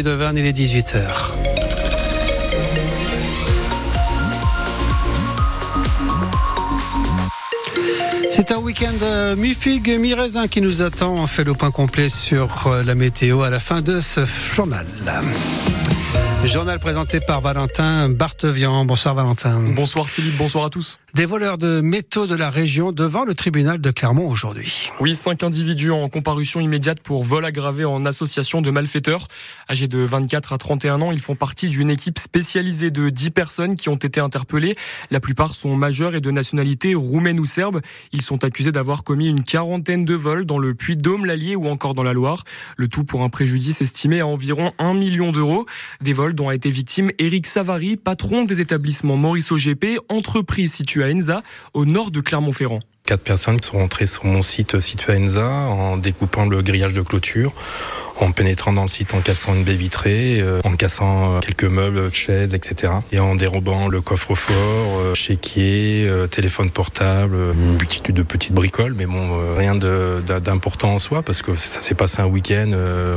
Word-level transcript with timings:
de 0.00 0.08
Verne, 0.08 0.38
il 0.38 0.46
est 0.46 0.56
18h. 0.56 1.02
C'est 8.30 8.52
un 8.52 8.56
week-end 8.56 8.86
euh, 9.02 9.36
mi-figue, 9.36 10.00
mi-raisin 10.00 10.48
qui 10.48 10.62
nous 10.62 10.80
attend. 10.80 11.16
On 11.18 11.26
fait 11.26 11.44
le 11.44 11.52
point 11.52 11.70
complet 11.70 12.08
sur 12.08 12.68
euh, 12.68 12.82
la 12.82 12.94
météo 12.94 13.42
à 13.42 13.50
la 13.50 13.60
fin 13.60 13.82
de 13.82 14.00
ce 14.00 14.24
journal. 14.24 14.86
Journal 16.44 16.80
présenté 16.80 17.20
par 17.20 17.40
Valentin 17.40 18.08
Bartevian. 18.08 18.84
Bonsoir 18.84 19.14
Valentin. 19.14 19.58
Bonsoir 19.74 20.10
Philippe, 20.10 20.36
bonsoir 20.36 20.64
à 20.64 20.70
tous. 20.70 20.98
Des 21.14 21.24
voleurs 21.24 21.56
de 21.56 21.80
métaux 21.80 22.26
de 22.26 22.34
la 22.34 22.50
région 22.50 22.90
devant 22.90 23.24
le 23.24 23.34
tribunal 23.34 23.80
de 23.80 23.90
Clermont 23.90 24.28
aujourd'hui. 24.28 24.90
Oui, 24.98 25.14
cinq 25.14 25.42
individus 25.42 25.90
en 25.90 26.08
comparution 26.08 26.58
immédiate 26.60 27.00
pour 27.00 27.22
vol 27.22 27.44
aggravé 27.44 27.84
en 27.84 28.06
association 28.06 28.62
de 28.62 28.70
malfaiteurs. 28.70 29.28
Âgés 29.70 29.88
de 29.88 29.98
24 29.98 30.54
à 30.54 30.58
31 30.58 31.02
ans, 31.02 31.12
ils 31.12 31.20
font 31.20 31.34
partie 31.34 31.68
d'une 31.68 31.90
équipe 31.90 32.18
spécialisée 32.18 32.90
de 32.90 33.10
10 33.10 33.30
personnes 33.30 33.76
qui 33.76 33.90
ont 33.90 33.96
été 33.96 34.20
interpellées. 34.20 34.74
La 35.10 35.20
plupart 35.20 35.54
sont 35.54 35.76
majeurs 35.76 36.14
et 36.14 36.20
de 36.20 36.30
nationalité 36.30 36.94
roumaine 36.94 37.38
ou 37.38 37.44
serbe. 37.44 37.82
Ils 38.12 38.22
sont 38.22 38.42
accusés 38.42 38.72
d'avoir 38.72 39.04
commis 39.04 39.28
une 39.28 39.44
quarantaine 39.44 40.06
de 40.06 40.14
vols 40.14 40.46
dans 40.46 40.58
le 40.58 40.74
Puy-de-Dôme, 40.74 41.26
l'Allier 41.26 41.56
ou 41.56 41.68
encore 41.68 41.92
dans 41.92 42.04
la 42.04 42.14
Loire. 42.14 42.44
Le 42.78 42.88
tout 42.88 43.04
pour 43.04 43.22
un 43.22 43.28
préjudice 43.28 43.82
estimé 43.82 44.20
à 44.20 44.26
environ 44.26 44.72
1 44.78 44.94
million 44.94 45.30
d'euros. 45.30 45.66
Des 46.00 46.14
vols 46.14 46.31
dont 46.32 46.48
a 46.48 46.54
été 46.54 46.70
victime 46.70 47.10
Eric 47.18 47.46
Savary, 47.46 47.96
patron 47.96 48.44
des 48.44 48.60
établissements 48.60 49.16
Maurice 49.16 49.52
OGP, 49.52 49.98
entreprise 50.08 50.72
située 50.72 51.04
à 51.04 51.08
Enza, 51.08 51.42
au 51.74 51.84
nord 51.84 52.10
de 52.10 52.20
Clermont-Ferrand. 52.20 52.80
Quatre 53.04 53.22
personnes 53.22 53.60
sont 53.60 53.78
rentrées 53.78 54.06
sur 54.06 54.24
mon 54.24 54.42
site 54.42 54.80
situé 54.80 55.12
à 55.12 55.16
Enza 55.16 55.46
en 55.46 55.96
découpant 55.96 56.46
le 56.46 56.62
grillage 56.62 56.92
de 56.92 57.02
clôture 57.02 57.52
en 58.20 58.32
pénétrant 58.32 58.72
dans 58.72 58.82
le 58.82 58.88
site 58.88 59.14
en 59.14 59.20
cassant 59.20 59.54
une 59.54 59.64
baie 59.64 59.74
vitrée, 59.74 60.40
euh, 60.40 60.60
en 60.64 60.72
cassant 60.72 61.36
euh, 61.36 61.40
quelques 61.40 61.64
meubles, 61.64 62.12
chaises, 62.12 62.54
etc. 62.54 62.92
Et 63.10 63.18
en 63.18 63.34
dérobant 63.34 63.88
le 63.88 64.00
coffre-fort, 64.00 64.54
euh, 64.56 65.14
chéquier, 65.14 66.10
téléphone 66.30 66.70
portable, 66.70 67.36
une 67.54 67.76
multitude 67.76 68.14
de 68.14 68.22
petites 68.22 68.52
bricoles, 68.52 68.94
mais 68.96 69.06
bon, 69.06 69.56
rien 69.56 69.74
d'important 69.74 70.94
en 70.94 70.98
soi 70.98 71.22
parce 71.22 71.42
que 71.42 71.56
ça 71.56 71.80
s'est 71.80 71.94
passé 71.94 72.20
un 72.22 72.26
week-end, 72.26 72.70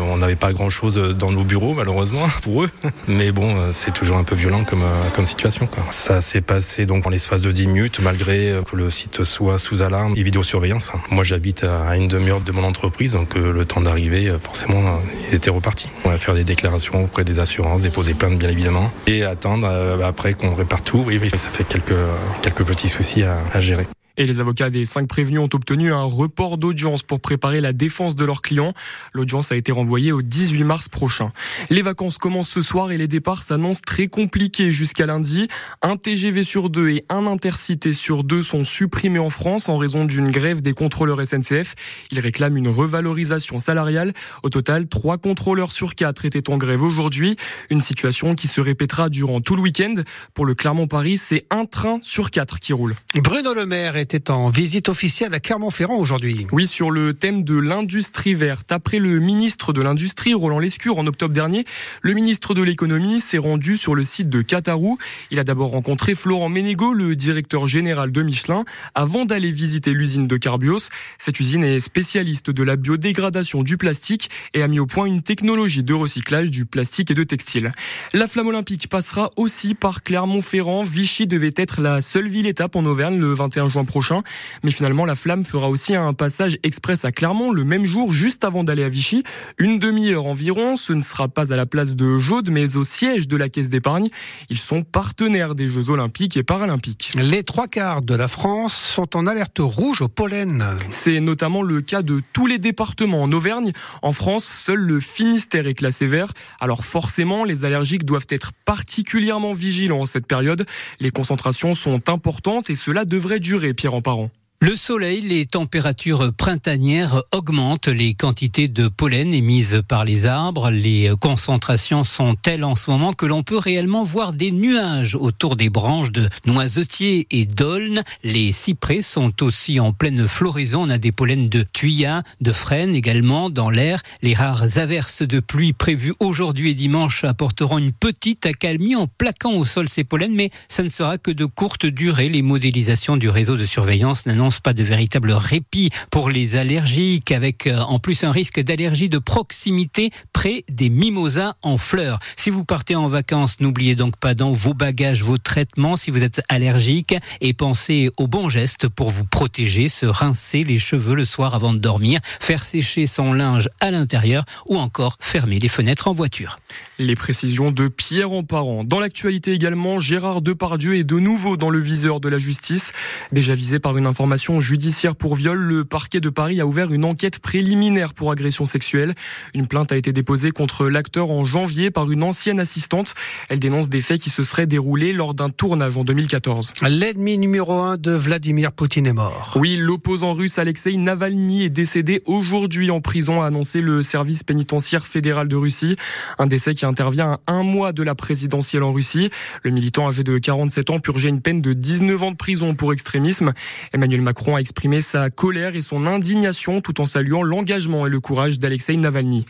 on 0.09 0.17
n'avait 0.17 0.35
pas 0.35 0.53
grand-chose 0.53 0.95
dans 1.17 1.31
nos 1.31 1.43
bureaux 1.43 1.73
malheureusement 1.73 2.27
pour 2.41 2.63
eux, 2.63 2.69
mais 3.07 3.31
bon, 3.31 3.55
c'est 3.71 3.93
toujours 3.93 4.17
un 4.17 4.23
peu 4.23 4.35
violent 4.35 4.63
comme, 4.63 4.83
comme 5.13 5.25
situation. 5.25 5.67
Quoi. 5.67 5.83
Ça 5.91 6.21
s'est 6.21 6.41
passé 6.41 6.85
donc 6.85 7.05
en 7.05 7.09
l'espace 7.09 7.41
de 7.41 7.51
10 7.51 7.67
minutes 7.67 7.99
malgré 8.01 8.53
que 8.69 8.75
le 8.75 8.89
site 8.89 9.23
soit 9.23 9.57
sous 9.57 9.81
alarme 9.81 10.13
et 10.15 10.23
vidéosurveillance. 10.23 10.91
Moi 11.09 11.23
j'habite 11.23 11.63
à 11.63 11.95
une 11.95 12.07
demi-heure 12.07 12.41
de 12.41 12.51
mon 12.51 12.63
entreprise, 12.63 13.13
donc 13.13 13.35
le 13.35 13.65
temps 13.65 13.81
d'arriver, 13.81 14.33
forcément 14.41 14.84
ils 15.27 15.35
étaient 15.35 15.49
repartis. 15.49 15.89
On 16.03 16.09
va 16.09 16.17
faire 16.17 16.33
des 16.33 16.43
déclarations 16.43 17.03
auprès 17.03 17.23
des 17.23 17.39
assurances, 17.39 17.81
déposer 17.81 18.13
plainte 18.13 18.37
bien 18.37 18.49
évidemment, 18.49 18.91
et 19.07 19.23
attendre 19.23 19.67
euh, 19.69 20.07
après 20.07 20.33
qu'on 20.33 20.53
répare 20.53 20.81
tout. 20.81 21.03
Oui, 21.05 21.19
ça 21.29 21.49
fait 21.49 21.63
quelques, 21.63 21.93
quelques 22.41 22.63
petits 22.63 22.87
soucis 22.87 23.23
à 23.23 23.61
gérer. 23.61 23.87
Et 24.17 24.25
les 24.25 24.39
avocats 24.39 24.69
des 24.69 24.85
cinq 24.85 25.07
prévenus 25.07 25.39
ont 25.39 25.49
obtenu 25.53 25.91
un 25.91 26.03
report 26.03 26.57
d'audience 26.57 27.03
pour 27.03 27.19
préparer 27.19 27.59
la 27.59 27.73
défense 27.73 28.15
de 28.15 28.23
leurs 28.23 28.41
clients. 28.41 28.73
L'audience 29.13 29.51
a 29.51 29.57
été 29.57 29.71
renvoyée 29.71 30.11
au 30.11 30.21
18 30.21 30.63
mars 30.63 30.87
prochain. 30.87 31.31
Les 31.69 31.81
vacances 31.81 32.17
commencent 32.17 32.49
ce 32.49 32.61
soir 32.61 32.91
et 32.91 32.97
les 32.97 33.07
départs 33.07 33.43
s'annoncent 33.43 33.81
très 33.85 34.07
compliqués 34.07 34.71
jusqu'à 34.71 35.05
lundi. 35.05 35.49
Un 35.81 35.97
TGV 35.97 36.43
sur 36.43 36.69
deux 36.69 36.89
et 36.89 37.03
un 37.09 37.27
intercité 37.27 37.91
sur 37.91 38.23
deux 38.23 38.41
sont 38.41 38.63
supprimés 38.63 39.19
en 39.19 39.29
France 39.29 39.67
en 39.67 39.77
raison 39.77 40.05
d'une 40.05 40.29
grève 40.29 40.61
des 40.61 40.73
contrôleurs 40.73 41.25
SNCF. 41.25 41.75
Ils 42.11 42.19
réclament 42.19 42.57
une 42.57 42.69
revalorisation 42.69 43.59
salariale. 43.59 44.13
Au 44.43 44.49
total, 44.49 44.87
trois 44.87 45.17
contrôleurs 45.17 45.71
sur 45.71 45.95
quatre 45.95 46.23
étaient 46.25 46.49
en 46.49 46.57
grève 46.57 46.83
aujourd'hui. 46.83 47.35
Une 47.69 47.81
situation 47.81 48.35
qui 48.35 48.47
se 48.47 48.61
répétera 48.61 49.09
durant 49.09 49.41
tout 49.41 49.55
le 49.55 49.61
week-end. 49.61 49.95
Pour 50.33 50.45
le 50.45 50.53
Clermont-Paris, 50.53 51.17
c'est 51.17 51.45
un 51.49 51.65
train 51.65 51.99
sur 52.01 52.31
quatre 52.31 52.59
qui 52.59 52.71
roule. 52.71 52.95
Bruno 53.15 53.53
Le 53.53 53.65
Maire 53.65 53.97
est 53.97 54.04
était 54.05 54.29
en 54.29 54.49
visite 54.49 54.87
officielle 54.87 55.33
à 55.33 55.39
Clermont-Ferrand 55.39 55.97
aujourd'hui. 55.97 56.45
Oui, 56.51 56.67
sur 56.67 56.91
le 56.91 57.15
thème 57.15 57.43
de 57.43 57.57
l'industrie 57.57 58.35
verte. 58.35 58.71
Après 58.71 58.99
le 58.99 59.19
ministre 59.19 59.73
de 59.73 59.81
l'Industrie, 59.81 60.35
Roland 60.35 60.59
Lescure, 60.59 60.99
en 60.99 61.07
octobre 61.07 61.33
dernier, 61.33 61.65
le 62.03 62.13
ministre 62.13 62.53
de 62.53 62.61
l'Économie 62.61 63.19
s'est 63.19 63.39
rendu 63.39 63.77
sur 63.77 63.95
le 63.95 64.03
site 64.03 64.29
de 64.29 64.43
Catarou. 64.43 64.99
Il 65.31 65.39
a 65.39 65.43
d'abord 65.43 65.71
rencontré 65.71 66.13
Florent 66.13 66.49
Ménégo, 66.49 66.93
le 66.93 67.15
directeur 67.15 67.67
général 67.67 68.11
de 68.11 68.21
Michelin, 68.21 68.63
avant 68.93 69.25
d'aller 69.25 69.51
visiter 69.51 69.91
l'usine 69.91 70.27
de 70.27 70.37
Carbios. 70.37 70.89
Cette 71.17 71.39
usine 71.39 71.63
est 71.63 71.79
spécialiste 71.79 72.51
de 72.51 72.61
la 72.61 72.75
biodégradation 72.75 73.63
du 73.63 73.75
plastique 73.77 74.29
et 74.53 74.61
a 74.61 74.67
mis 74.67 74.79
au 74.79 74.85
point 74.85 75.05
une 75.05 75.23
technologie 75.23 75.81
de 75.81 75.95
recyclage 75.95 76.51
du 76.51 76.67
plastique 76.67 77.09
et 77.09 77.15
de 77.15 77.23
textile. 77.23 77.71
La 78.13 78.27
flamme 78.27 78.49
olympique 78.49 78.87
passera 78.87 79.31
aussi 79.35 79.73
par 79.73 80.03
Clermont-Ferrand. 80.03 80.83
Vichy 80.83 81.25
devait 81.25 81.55
être 81.55 81.81
la 81.81 82.01
seule 82.01 82.27
ville 82.27 82.45
étape 82.45 82.75
en 82.75 82.85
Auvergne 82.85 83.17
le 83.17 83.33
21 83.33 83.67
juin 83.67 83.83
prochain 83.83 83.94
prochain. 83.95 84.23
Mais 84.61 84.71
finalement, 84.71 85.05
la 85.05 85.15
flamme 85.15 85.45
fera 85.45 85.69
aussi 85.69 85.95
un 85.95 86.11
passage 86.11 86.57
express 86.63 87.05
à 87.05 87.13
Clermont 87.13 87.53
le 87.53 87.63
même 87.63 87.85
jour, 87.85 88.11
juste 88.11 88.43
avant 88.43 88.65
d'aller 88.65 88.83
à 88.83 88.89
Vichy. 88.89 89.23
Une 89.57 89.79
demi-heure 89.79 90.25
environ. 90.25 90.75
Ce 90.75 90.91
ne 90.91 91.01
sera 91.01 91.29
pas 91.29 91.53
à 91.53 91.55
la 91.55 91.65
place 91.65 91.95
de 91.95 92.17
Jaude, 92.17 92.49
mais 92.49 92.75
au 92.75 92.83
siège 92.83 93.29
de 93.29 93.37
la 93.37 93.47
Caisse 93.47 93.69
d'épargne. 93.69 94.09
Ils 94.49 94.57
sont 94.57 94.83
partenaires 94.83 95.55
des 95.55 95.69
Jeux 95.69 95.91
Olympiques 95.91 96.35
et 96.35 96.43
Paralympiques. 96.43 97.13
Les 97.15 97.43
trois 97.43 97.69
quarts 97.69 98.01
de 98.01 98.13
la 98.13 98.27
France 98.27 98.75
sont 98.75 99.15
en 99.15 99.27
alerte 99.27 99.59
rouge 99.59 100.01
au 100.01 100.09
pollen. 100.09 100.65
C'est 100.89 101.21
notamment 101.21 101.61
le 101.61 101.79
cas 101.79 102.01
de 102.01 102.21
tous 102.33 102.47
les 102.47 102.57
départements 102.57 103.23
en 103.23 103.31
Auvergne. 103.31 103.71
En 104.01 104.11
France, 104.11 104.43
seul 104.43 104.79
le 104.79 104.99
Finistère 104.99 105.67
est 105.67 105.73
classé 105.73 106.05
vert. 106.05 106.33
Alors 106.59 106.83
forcément, 106.83 107.45
les 107.45 107.63
allergiques 107.63 108.03
doivent 108.03 108.27
être 108.27 108.51
particulièrement 108.65 109.53
vigilants 109.53 110.01
en 110.01 110.05
cette 110.05 110.27
période. 110.27 110.65
Les 110.99 111.11
concentrations 111.11 111.73
sont 111.73 112.09
importantes 112.09 112.69
et 112.69 112.75
cela 112.75 113.05
devrait 113.05 113.39
durer 113.39 113.73
parents. 114.01 114.31
Le 114.61 114.77
soleil, 114.77 115.19
les 115.19 115.45
températures 115.45 116.31
printanières 116.33 117.21
augmentent 117.33 117.89
les 117.89 118.13
quantités 118.13 118.69
de 118.69 118.87
pollen 118.87 119.33
émises 119.33 119.83
par 119.85 120.05
les 120.05 120.25
arbres. 120.25 120.71
Les 120.71 121.11
concentrations 121.19 122.05
sont 122.05 122.35
telles 122.35 122.63
en 122.63 122.73
ce 122.73 122.89
moment 122.89 123.11
que 123.11 123.25
l'on 123.25 123.43
peut 123.43 123.57
réellement 123.57 124.03
voir 124.03 124.33
des 124.33 124.51
nuages 124.51 125.15
autour 125.15 125.57
des 125.57 125.69
branches 125.69 126.11
de 126.11 126.29
noisetiers 126.45 127.27
et 127.31 127.45
d'aulnes. 127.45 128.01
Les 128.23 128.53
cyprès 128.53 129.01
sont 129.01 129.43
aussi 129.43 129.81
en 129.81 129.91
pleine 129.91 130.25
floraison. 130.25 130.83
On 130.83 130.89
a 130.89 130.97
des 130.97 131.11
pollens 131.11 131.49
de 131.49 131.63
tuyas, 131.73 132.23
de 132.39 132.53
frênes 132.53 132.95
également 132.95 133.49
dans 133.49 133.69
l'air. 133.69 133.99
Les 134.21 134.33
rares 134.33 134.77
averses 134.77 135.21
de 135.21 135.41
pluie 135.41 135.73
prévues 135.73 136.15
aujourd'hui 136.21 136.71
et 136.71 136.75
dimanche 136.75 137.25
apporteront 137.25 137.77
une 137.77 137.91
petite 137.91 138.45
accalmie 138.45 138.95
en 138.95 139.07
plaquant 139.07 139.57
au 139.57 139.65
sol 139.65 139.89
ces 139.89 140.05
pollens, 140.05 140.33
mais 140.33 140.49
ça 140.69 140.81
ne 140.81 140.89
sera 140.89 141.17
que 141.17 141.31
de 141.31 141.45
courte 141.45 141.85
durée. 141.85 142.29
Les 142.29 142.41
modélisations 142.41 143.17
du 143.17 143.27
réseau 143.27 143.57
de 143.57 143.65
surveillance 143.65 144.25
pas 144.51 144.73
de 144.73 144.83
véritable 144.83 145.31
répit 145.31 145.89
pour 146.11 146.29
les 146.29 146.55
allergiques, 146.55 147.31
avec 147.31 147.67
euh, 147.67 147.79
en 147.79 147.99
plus 147.99 148.23
un 148.23 148.31
risque 148.31 148.59
d'allergie 148.59 149.09
de 149.09 149.17
proximité 149.17 150.11
près 150.33 150.63
des 150.69 150.89
mimosas 150.89 151.55
en 151.61 151.77
fleurs. 151.77 152.19
Si 152.35 152.49
vous 152.49 152.63
partez 152.63 152.95
en 152.95 153.07
vacances, 153.07 153.59
n'oubliez 153.59 153.95
donc 153.95 154.17
pas 154.17 154.33
dans 154.33 154.51
vos 154.51 154.73
bagages 154.73 155.23
vos 155.23 155.37
traitements 155.37 155.95
si 155.95 156.11
vous 156.11 156.23
êtes 156.23 156.41
allergique 156.49 157.15
et 157.41 157.53
pensez 157.53 158.09
aux 158.17 158.27
bons 158.27 158.49
gestes 158.49 158.87
pour 158.87 159.09
vous 159.09 159.25
protéger, 159.25 159.89
se 159.89 160.05
rincer 160.05 160.63
les 160.63 160.79
cheveux 160.79 161.15
le 161.15 161.25
soir 161.25 161.55
avant 161.55 161.73
de 161.73 161.79
dormir, 161.79 162.19
faire 162.39 162.63
sécher 162.63 163.07
son 163.07 163.33
linge 163.33 163.69
à 163.81 163.91
l'intérieur 163.91 164.45
ou 164.67 164.77
encore 164.77 165.17
fermer 165.19 165.59
les 165.59 165.67
fenêtres 165.67 166.07
en 166.07 166.13
voiture. 166.13 166.59
Les 166.99 167.15
précisions 167.15 167.71
de 167.71 167.87
Pierre 167.87 168.31
en 168.31 168.43
parent. 168.43 168.83
Dans 168.83 168.99
l'actualité 168.99 169.51
également, 169.51 169.99
Gérard 169.99 170.41
Depardieu 170.41 170.95
est 170.95 171.03
de 171.03 171.19
nouveau 171.19 171.57
dans 171.57 171.69
le 171.69 171.79
viseur 171.79 172.19
de 172.19 172.29
la 172.29 172.39
justice. 172.39 172.91
Déjà 173.31 173.55
visé 173.55 173.79
par 173.79 173.97
une 173.97 174.05
information 174.05 174.34
judiciaire 174.37 175.15
pour 175.15 175.35
viol, 175.35 175.57
le 175.57 175.85
parquet 175.85 176.19
de 176.19 176.29
Paris 176.29 176.59
a 176.59 176.65
ouvert 176.65 176.91
une 176.91 177.05
enquête 177.05 177.39
préliminaire 177.39 178.13
pour 178.13 178.31
agression 178.31 178.65
sexuelle. 178.65 179.13
Une 179.53 179.67
plainte 179.67 179.91
a 179.91 179.97
été 179.97 180.13
déposée 180.13 180.51
contre 180.51 180.87
l'acteur 180.87 181.31
en 181.31 181.45
janvier 181.45 181.89
par 181.89 182.11
une 182.11 182.23
ancienne 182.23 182.59
assistante. 182.59 183.15
Elle 183.49 183.59
dénonce 183.59 183.89
des 183.89 184.01
faits 184.01 184.19
qui 184.21 184.29
se 184.29 184.43
seraient 184.43 184.67
déroulés 184.67 185.13
lors 185.13 185.33
d'un 185.33 185.49
tournage 185.49 185.97
en 185.97 186.03
2014. 186.03 186.73
L'ennemi 186.87 187.37
numéro 187.37 187.73
un 187.81 187.97
de 187.97 188.11
Vladimir 188.11 188.71
Poutine 188.71 189.07
est 189.07 189.13
mort. 189.13 189.53
Oui, 189.55 189.77
l'opposant 189.77 190.33
russe 190.33 190.59
Alexei 190.59 190.97
Navalny 190.97 191.63
est 191.63 191.69
décédé 191.69 192.21
aujourd'hui 192.25 192.91
en 192.91 193.01
prison, 193.01 193.41
a 193.41 193.47
annoncé 193.47 193.81
le 193.81 194.03
service 194.03 194.43
pénitentiaire 194.43 195.07
fédéral 195.07 195.47
de 195.47 195.55
Russie. 195.55 195.95
Un 196.39 196.47
décès 196.47 196.73
qui 196.73 196.85
intervient 196.85 197.39
à 197.47 197.53
un 197.53 197.63
mois 197.63 197.93
de 197.93 198.03
la 198.03 198.15
présidentielle 198.15 198.83
en 198.83 198.91
Russie. 198.91 199.29
Le 199.63 199.71
militant 199.71 200.07
âgé 200.07 200.23
de 200.23 200.37
47 200.37 200.89
ans 200.89 200.99
purgeait 200.99 201.29
une 201.29 201.41
peine 201.41 201.61
de 201.61 201.73
19 201.73 202.23
ans 202.23 202.31
de 202.31 202.37
prison 202.37 202.75
pour 202.75 202.93
extrémisme. 202.93 203.53
Emmanuel 203.93 204.21
Macron 204.25 204.55
a 204.55 204.59
exprimé 204.59 205.01
sa 205.01 205.29
colère 205.29 205.75
et 205.75 205.83
son 205.83 206.07
indignation 206.07 206.81
tout 206.81 206.99
en 206.99 207.05
saluant 207.05 207.43
l'engagement 207.43 208.07
et 208.07 208.09
le 208.09 208.19
courage 208.19 208.57
d'Alexei 208.57 208.97
Navalny. 208.97 209.45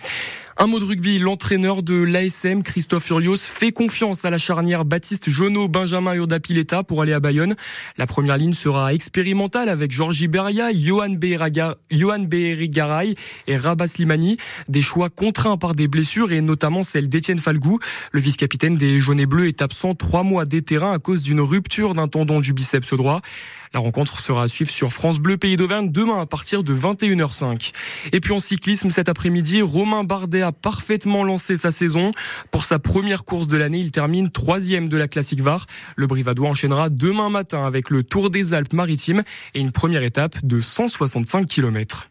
Un 0.57 0.68
mot 0.68 0.80
de 0.80 0.86
rugby, 0.86 1.19
l'entraîneur 1.19 1.84
de 1.84 1.96
l'ASM, 1.96 2.63
Christophe 2.63 3.04
Furios, 3.04 3.36
fait 3.36 3.74
confiance 3.74 4.24
à 4.24 4.30
la 4.30 4.38
charnière 4.38 4.86
Baptiste 4.86 5.30
Jonot, 5.30 5.68
Benjamin 5.68 6.13
Urdapileta 6.13 6.81
pour 6.81 7.02
aller 7.02 7.12
à 7.12 7.19
Bayonne. 7.19 7.56
La 7.98 8.07
première 8.07 8.38
ligne 8.38 8.54
sera 8.54 8.94
expérimentale 8.94 9.68
avec 9.68 9.92
Georgie 9.92 10.30
Beria, 10.30 10.69
Johan 10.72 11.10
Beherigaray 12.19 13.16
et 13.48 13.57
Rabat 13.57 13.88
Slimani. 13.88 14.38
Des 14.69 14.81
choix 14.81 15.10
contraints 15.10 15.57
par 15.57 15.75
des 15.75 15.90
blessures 15.90 16.31
et 16.31 16.40
notamment 16.40 16.84
celle 16.84 17.10
d'Étienne 17.10 17.40
Falgou. 17.40 17.80
Le 18.13 18.22
vice-capitaine 18.22 18.78
des 18.78 19.01
jaunes 19.01 19.19
et 19.19 19.25
bleus 19.25 19.50
est 19.50 19.62
absent 19.62 19.94
trois 19.94 20.24
mois 20.24 20.46
des 20.46 20.62
terrains 20.62 20.94
à 20.94 21.00
cause 21.00 21.22
d'une 21.22 21.42
rupture 21.42 21.96
d'un 21.96 22.08
tendon 22.08 22.40
du 22.40 22.54
biceps 22.54 22.94
droit. 22.94 23.22
La 23.75 23.81
rencontre 23.81 24.22
sera 24.22 24.44
à 24.44 24.48
suivre 24.48 24.72
sur 24.72 24.94
France 24.94 25.19
Bleu 25.19 25.36
Pays 25.36 25.58
d'Auvergne 25.58 25.92
demain 25.92 26.22
à 26.22 26.25
partir 26.25 26.63
de 26.63 26.74
21h05. 26.74 27.74
Et 28.13 28.22
puis 28.22 28.31
en 28.31 28.40
cyclisme 28.40 28.90
cet 28.90 29.10
après-midi, 29.10 29.62
Romain 29.62 30.06
Bardet 30.06 30.44
a 30.45 30.51
parfaitement 30.51 31.24
lancé 31.24 31.57
sa 31.57 31.71
saison. 31.71 32.12
Pour 32.51 32.63
sa 32.63 32.80
première 32.80 33.25
course 33.25 33.47
de 33.47 33.57
l'année, 33.57 33.80
il 33.80 33.92
termine 33.92 34.30
troisième 34.30 34.88
de 34.88 34.97
la 34.97 35.07
Classique 35.07 35.42
VAR. 35.42 35.65
Le 35.95 36.07
Brivadois 36.07 36.50
enchaînera 36.50 36.89
demain 36.89 37.30
matin 37.30 37.65
avec 37.65 37.89
le 37.89 38.03
Tour 38.03 38.30
des 38.30 38.53
Alpes 38.53 38.74
maritimes 38.74 39.24
et 39.53 39.59
une 39.59 39.71
première 39.71 40.03
étape 40.03 40.45
de 40.45 40.62
165 40.62 41.47
km. 41.47 42.09